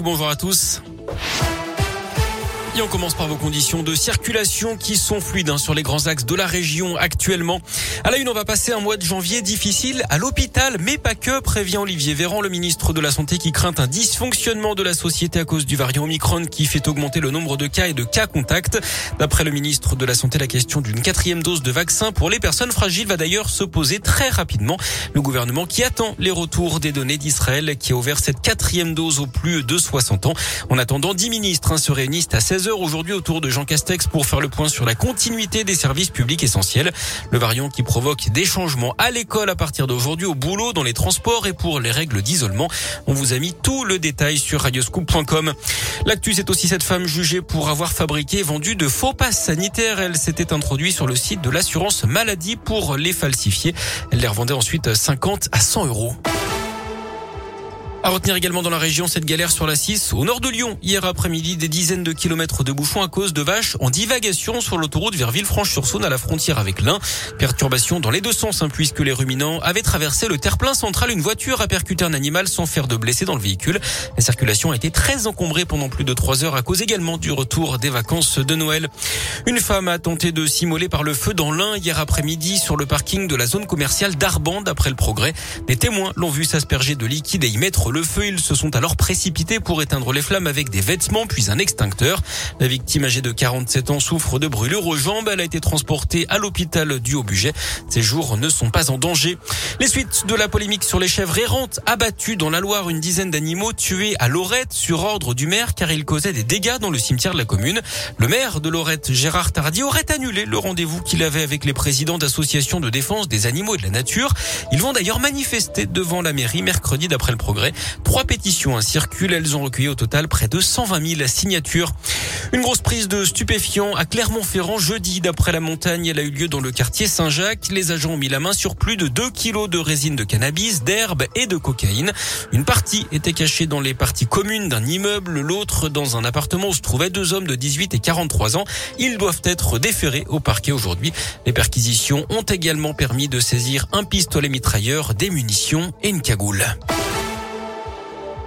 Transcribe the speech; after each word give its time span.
Bonjour 0.00 0.28
à 0.28 0.36
tous. 0.36 0.80
On 2.80 2.86
commence 2.86 3.14
par 3.14 3.26
vos 3.26 3.34
conditions 3.34 3.82
de 3.82 3.94
circulation 3.96 4.76
qui 4.76 4.96
sont 4.96 5.20
fluides 5.20 5.50
hein, 5.50 5.58
sur 5.58 5.74
les 5.74 5.82
grands 5.82 6.06
axes 6.06 6.24
de 6.24 6.34
la 6.36 6.46
région 6.46 6.96
actuellement. 6.96 7.60
À 8.04 8.12
la 8.12 8.18
une, 8.18 8.28
on 8.28 8.34
va 8.34 8.44
passer 8.44 8.72
un 8.72 8.78
mois 8.78 8.96
de 8.96 9.02
janvier 9.02 9.42
difficile 9.42 10.04
à 10.10 10.16
l'hôpital, 10.16 10.76
mais 10.78 10.96
pas 10.96 11.16
que, 11.16 11.40
prévient 11.40 11.78
Olivier 11.78 12.14
Véran, 12.14 12.40
le 12.40 12.48
ministre 12.48 12.92
de 12.92 13.00
la 13.00 13.10
Santé 13.10 13.38
qui 13.38 13.50
craint 13.50 13.74
un 13.78 13.88
dysfonctionnement 13.88 14.76
de 14.76 14.84
la 14.84 14.94
société 14.94 15.40
à 15.40 15.44
cause 15.44 15.66
du 15.66 15.74
variant 15.74 16.04
Omicron 16.04 16.44
qui 16.44 16.66
fait 16.66 16.86
augmenter 16.86 17.18
le 17.18 17.32
nombre 17.32 17.56
de 17.56 17.66
cas 17.66 17.88
et 17.88 17.94
de 17.94 18.04
cas 18.04 18.28
contacts. 18.28 18.78
D'après 19.18 19.42
le 19.42 19.50
ministre 19.50 19.96
de 19.96 20.04
la 20.04 20.14
Santé, 20.14 20.38
la 20.38 20.46
question 20.46 20.80
d'une 20.80 21.02
quatrième 21.02 21.42
dose 21.42 21.62
de 21.62 21.72
vaccin 21.72 22.12
pour 22.12 22.30
les 22.30 22.38
personnes 22.38 22.70
fragiles 22.70 23.08
va 23.08 23.16
d'ailleurs 23.16 23.50
se 23.50 23.64
poser 23.64 23.98
très 23.98 24.28
rapidement. 24.28 24.76
Le 25.14 25.20
gouvernement 25.20 25.66
qui 25.66 25.82
attend 25.82 26.14
les 26.20 26.30
retours 26.30 26.78
des 26.78 26.92
données 26.92 27.18
d'Israël 27.18 27.76
qui 27.76 27.92
a 27.92 27.96
ouvert 27.96 28.20
cette 28.20 28.40
quatrième 28.40 28.94
dose 28.94 29.18
aux 29.18 29.26
plus 29.26 29.64
de 29.64 29.78
60 29.78 30.26
ans. 30.26 30.34
En 30.70 30.78
attendant, 30.78 31.12
10 31.12 31.28
ministres 31.30 31.72
hein, 31.72 31.78
se 31.78 31.90
réunissent 31.90 32.28
à 32.32 32.40
16 32.68 32.74
aujourd'hui 32.76 33.12
autour 33.12 33.40
de 33.40 33.48
Jean 33.48 33.64
Castex 33.64 34.06
pour 34.06 34.26
faire 34.26 34.40
le 34.40 34.48
point 34.48 34.68
sur 34.68 34.84
la 34.84 34.94
continuité 34.94 35.64
des 35.64 35.74
services 35.74 36.10
publics 36.10 36.42
essentiels. 36.42 36.92
Le 37.30 37.38
variant 37.38 37.68
qui 37.68 37.82
provoque 37.82 38.30
des 38.30 38.44
changements 38.44 38.94
à 38.98 39.10
l'école 39.10 39.48
à 39.50 39.56
partir 39.56 39.86
d'aujourd'hui, 39.86 40.26
au 40.26 40.34
boulot, 40.34 40.72
dans 40.72 40.82
les 40.82 40.92
transports 40.92 41.46
et 41.46 41.52
pour 41.52 41.80
les 41.80 41.90
règles 41.90 42.20
d'isolement. 42.20 42.68
On 43.06 43.14
vous 43.14 43.32
a 43.32 43.38
mis 43.38 43.54
tout 43.54 43.84
le 43.84 43.98
détail 43.98 44.38
sur 44.38 44.62
radioscoop.com. 44.62 45.54
L'actu, 46.04 46.34
c'est 46.34 46.50
aussi 46.50 46.68
cette 46.68 46.82
femme 46.82 47.06
jugée 47.06 47.40
pour 47.40 47.68
avoir 47.68 47.92
fabriqué 47.92 48.38
et 48.38 48.42
vendu 48.42 48.76
de 48.76 48.88
faux 48.88 49.14
passes 49.14 49.42
sanitaires. 49.42 50.00
Elle 50.00 50.16
s'était 50.16 50.52
introduite 50.52 50.94
sur 50.94 51.06
le 51.06 51.16
site 51.16 51.40
de 51.40 51.50
l'assurance 51.50 52.04
maladie 52.04 52.56
pour 52.56 52.96
les 52.96 53.12
falsifier. 53.12 53.74
Elle 54.10 54.20
les 54.20 54.28
revendait 54.28 54.54
ensuite 54.54 54.94
50 54.94 55.48
à 55.52 55.60
100 55.60 55.86
euros. 55.86 56.14
À 58.04 58.10
retenir 58.10 58.36
également 58.36 58.62
dans 58.62 58.70
la 58.70 58.78
région 58.78 59.08
cette 59.08 59.24
galère 59.24 59.50
sur 59.50 59.66
la 59.66 59.74
6 59.74 60.12
au 60.12 60.24
nord 60.24 60.40
de 60.40 60.48
Lyon. 60.48 60.78
Hier 60.82 61.04
après-midi, 61.04 61.56
des 61.56 61.66
dizaines 61.66 62.04
de 62.04 62.12
kilomètres 62.12 62.62
de 62.62 62.70
bouchons 62.70 63.02
à 63.02 63.08
cause 63.08 63.32
de 63.32 63.42
vaches 63.42 63.76
en 63.80 63.90
divagation 63.90 64.60
sur 64.60 64.78
l'autoroute 64.78 65.16
vers 65.16 65.32
Villefranche-sur-Saône 65.32 66.04
à 66.04 66.08
la 66.08 66.16
frontière 66.16 66.60
avec 66.60 66.80
l'Ain. 66.80 67.00
Perturbation 67.38 67.98
dans 67.98 68.12
les 68.12 68.20
deux 68.20 68.32
sens 68.32 68.62
hein, 68.62 68.68
puisque 68.68 69.00
les 69.00 69.12
ruminants 69.12 69.58
avaient 69.60 69.82
traversé 69.82 70.28
le 70.28 70.38
terre-plein 70.38 70.74
central. 70.74 71.10
Une 71.10 71.20
voiture 71.20 71.60
a 71.60 71.66
percuté 71.66 72.04
un 72.04 72.14
animal 72.14 72.46
sans 72.46 72.66
faire 72.66 72.86
de 72.86 72.94
blessés 72.94 73.24
dans 73.24 73.34
le 73.34 73.42
véhicule. 73.42 73.80
La 74.16 74.22
circulation 74.22 74.70
a 74.70 74.76
été 74.76 74.92
très 74.92 75.26
encombrée 75.26 75.64
pendant 75.64 75.88
plus 75.88 76.04
de 76.04 76.14
trois 76.14 76.44
heures 76.44 76.54
à 76.54 76.62
cause 76.62 76.82
également 76.82 77.18
du 77.18 77.32
retour 77.32 77.78
des 77.78 77.90
vacances 77.90 78.38
de 78.38 78.54
Noël. 78.54 78.88
Une 79.46 79.58
femme 79.58 79.88
a 79.88 79.98
tenté 79.98 80.30
de 80.30 80.46
s'immoler 80.46 80.88
par 80.88 81.02
le 81.02 81.14
feu 81.14 81.34
dans 81.34 81.50
l'Ain 81.50 81.76
hier 81.76 81.98
après-midi 81.98 82.58
sur 82.58 82.76
le 82.76 82.86
parking 82.86 83.26
de 83.26 83.34
la 83.34 83.46
zone 83.46 83.66
commerciale 83.66 84.14
d'Arbande 84.14 84.68
après 84.68 84.88
le 84.88 84.96
progrès. 84.96 85.34
Des 85.66 85.76
témoins 85.76 86.12
l'ont 86.14 86.30
vu 86.30 86.44
s'asperger 86.44 86.94
de 86.94 87.04
liquide 87.04 87.42
et 87.42 87.48
y 87.48 87.58
mettre 87.58 87.88
le 87.90 87.97
feu. 88.02 88.26
Ils 88.26 88.40
se 88.40 88.54
sont 88.54 88.74
alors 88.76 88.96
précipités 88.96 89.60
pour 89.60 89.82
éteindre 89.82 90.12
les 90.12 90.22
flammes 90.22 90.46
avec 90.46 90.70
des 90.70 90.80
vêtements 90.80 91.26
puis 91.26 91.50
un 91.50 91.58
extincteur. 91.58 92.20
La 92.60 92.68
victime 92.68 93.04
âgée 93.04 93.22
de 93.22 93.32
47 93.32 93.90
ans 93.90 94.00
souffre 94.00 94.38
de 94.38 94.48
brûlures 94.48 94.86
aux 94.86 94.96
jambes. 94.96 95.28
Elle 95.32 95.40
a 95.40 95.44
été 95.44 95.60
transportée 95.60 96.26
à 96.28 96.38
l'hôpital 96.38 97.00
du 97.00 97.14
Haut-Buget. 97.14 97.52
Ses 97.88 98.02
jours 98.02 98.36
ne 98.36 98.48
sont 98.48 98.70
pas 98.70 98.90
en 98.90 98.98
danger. 98.98 99.38
Les 99.80 99.88
suites 99.88 100.24
de 100.26 100.34
la 100.34 100.48
polémique 100.48 100.84
sur 100.84 100.98
les 100.98 101.08
chèvres 101.08 101.38
errantes 101.38 101.80
abattues 101.86 102.36
dans 102.36 102.50
la 102.50 102.60
Loire, 102.60 102.90
une 102.90 103.00
dizaine 103.00 103.30
d'animaux 103.30 103.72
tués 103.72 104.14
à 104.18 104.28
Lorette 104.28 104.72
sur 104.72 105.00
ordre 105.04 105.34
du 105.34 105.46
maire 105.46 105.74
car 105.74 105.90
ils 105.92 106.04
causaient 106.04 106.32
des 106.32 106.44
dégâts 106.44 106.78
dans 106.80 106.90
le 106.90 106.98
cimetière 106.98 107.32
de 107.32 107.38
la 107.38 107.44
commune. 107.44 107.80
Le 108.18 108.28
maire 108.28 108.60
de 108.60 108.68
Lorette, 108.68 109.12
Gérard 109.12 109.52
Tardy, 109.52 109.82
aurait 109.82 110.10
annulé 110.10 110.44
le 110.44 110.58
rendez-vous 110.58 111.00
qu'il 111.02 111.22
avait 111.22 111.42
avec 111.42 111.64
les 111.64 111.72
présidents 111.72 112.18
d'associations 112.18 112.80
de 112.80 112.90
défense 112.90 113.28
des 113.28 113.46
animaux 113.46 113.74
et 113.74 113.78
de 113.78 113.82
la 113.82 113.90
nature. 113.90 114.32
Ils 114.72 114.80
vont 114.80 114.92
d'ailleurs 114.92 115.20
manifester 115.20 115.86
devant 115.86 116.22
la 116.22 116.32
mairie 116.32 116.62
mercredi 116.62 117.08
d'après 117.08 117.32
le 117.32 117.38
progrès. 117.38 117.72
Trois 118.04 118.24
pétitions 118.24 118.80
circulent. 118.80 119.32
Elles 119.32 119.56
ont 119.56 119.62
recueilli 119.62 119.88
au 119.88 119.94
total 119.94 120.28
près 120.28 120.48
de 120.48 120.60
120 120.60 121.16
000 121.16 121.28
signatures. 121.28 121.92
Une 122.52 122.62
grosse 122.62 122.80
prise 122.80 123.08
de 123.08 123.24
stupéfiants 123.24 123.94
à 123.94 124.04
Clermont-Ferrand 124.04 124.78
jeudi. 124.78 125.20
D'après 125.20 125.52
la 125.52 125.60
montagne, 125.60 126.06
elle 126.06 126.18
a 126.18 126.22
eu 126.22 126.30
lieu 126.30 126.48
dans 126.48 126.60
le 126.60 126.70
quartier 126.70 127.06
Saint-Jacques. 127.06 127.68
Les 127.70 127.92
agents 127.92 128.12
ont 128.12 128.16
mis 128.16 128.28
la 128.28 128.40
main 128.40 128.52
sur 128.52 128.76
plus 128.76 128.96
de 128.96 129.08
2 129.08 129.30
kilos 129.30 129.68
de 129.68 129.78
résine 129.78 130.16
de 130.16 130.24
cannabis, 130.24 130.82
d'herbe 130.82 131.24
et 131.34 131.46
de 131.46 131.56
cocaïne. 131.56 132.12
Une 132.52 132.64
partie 132.64 133.06
était 133.12 133.32
cachée 133.32 133.66
dans 133.66 133.80
les 133.80 133.94
parties 133.94 134.26
communes 134.26 134.68
d'un 134.68 134.84
immeuble, 134.84 135.40
l'autre 135.40 135.88
dans 135.88 136.16
un 136.16 136.24
appartement 136.24 136.68
où 136.68 136.74
se 136.74 136.80
trouvaient 136.80 137.10
deux 137.10 137.32
hommes 137.32 137.46
de 137.46 137.54
18 137.54 137.94
et 137.94 137.98
43 137.98 138.56
ans. 138.56 138.64
Ils 138.98 139.18
doivent 139.18 139.42
être 139.44 139.78
déférés 139.78 140.24
au 140.28 140.40
parquet 140.40 140.72
aujourd'hui. 140.72 141.12
Les 141.46 141.52
perquisitions 141.52 142.26
ont 142.30 142.42
également 142.42 142.94
permis 142.94 143.28
de 143.28 143.40
saisir 143.40 143.86
un 143.92 144.04
pistolet 144.04 144.48
mitrailleur, 144.48 145.14
des 145.14 145.30
munitions 145.30 145.92
et 146.02 146.08
une 146.08 146.22
cagoule. 146.22 146.64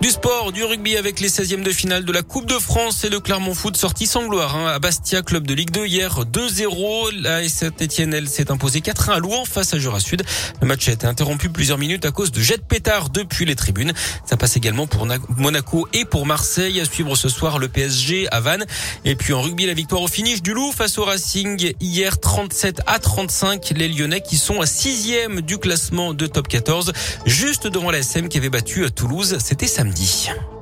Du 0.01 0.09
sport, 0.09 0.51
du 0.51 0.63
rugby 0.63 0.97
avec 0.97 1.19
les 1.19 1.29
16e 1.29 1.61
de 1.61 1.69
finale 1.69 2.05
de 2.05 2.11
la 2.11 2.23
Coupe 2.23 2.47
de 2.47 2.57
France 2.57 3.03
et 3.03 3.09
le 3.09 3.19
Clermont 3.19 3.53
Foot 3.53 3.77
sorti 3.77 4.07
sans 4.07 4.25
gloire 4.25 4.55
hein, 4.55 4.65
à 4.65 4.79
Bastia, 4.79 5.21
club 5.21 5.45
de 5.45 5.53
Ligue 5.53 5.69
2 5.69 5.85
hier 5.85 6.25
2-0. 6.25 7.21
La 7.21 7.47
Saint-Etienne, 7.47 8.11
elle 8.11 8.27
s'est 8.27 8.49
imposée 8.49 8.79
4-1 8.79 9.11
à 9.11 9.19
Louan 9.19 9.45
face 9.45 9.75
à 9.75 9.77
Jura 9.77 9.99
Sud. 9.99 10.23
Le 10.59 10.67
match 10.67 10.89
a 10.89 10.93
été 10.93 11.05
interrompu 11.05 11.49
plusieurs 11.49 11.77
minutes 11.77 12.03
à 12.07 12.11
cause 12.11 12.31
de 12.31 12.41
jets 12.41 12.57
de 12.57 12.63
pétard 12.63 13.11
depuis 13.11 13.45
les 13.45 13.55
tribunes. 13.55 13.93
Ça 14.25 14.37
passe 14.37 14.57
également 14.57 14.87
pour 14.87 15.07
Monaco 15.37 15.87
et 15.93 16.03
pour 16.03 16.25
Marseille. 16.25 16.81
À 16.81 16.85
suivre 16.85 17.15
ce 17.15 17.29
soir 17.29 17.59
le 17.59 17.67
PSG 17.67 18.27
à 18.31 18.39
Vannes. 18.39 18.65
Et 19.05 19.15
puis 19.15 19.33
en 19.33 19.41
rugby, 19.43 19.67
la 19.67 19.75
victoire 19.75 20.01
au 20.01 20.07
finish 20.07 20.41
du 20.41 20.55
Loup 20.55 20.71
face 20.71 20.97
au 20.97 21.05
Racing 21.05 21.73
hier 21.79 22.19
37 22.19 22.81
à 22.87 22.97
35. 22.97 23.71
Les 23.75 23.87
Lyonnais 23.87 24.21
qui 24.21 24.37
sont 24.37 24.61
à 24.61 24.65
6e 24.65 25.41
du 25.41 25.59
classement 25.59 26.15
de 26.15 26.25
top 26.25 26.47
14, 26.47 26.91
juste 27.27 27.67
devant 27.67 27.91
la 27.91 27.99
SM 27.99 28.29
qui 28.29 28.39
avait 28.39 28.49
battu 28.49 28.89
Toulouse. 28.89 29.37
C'était 29.39 29.67
samedi. 29.97 30.60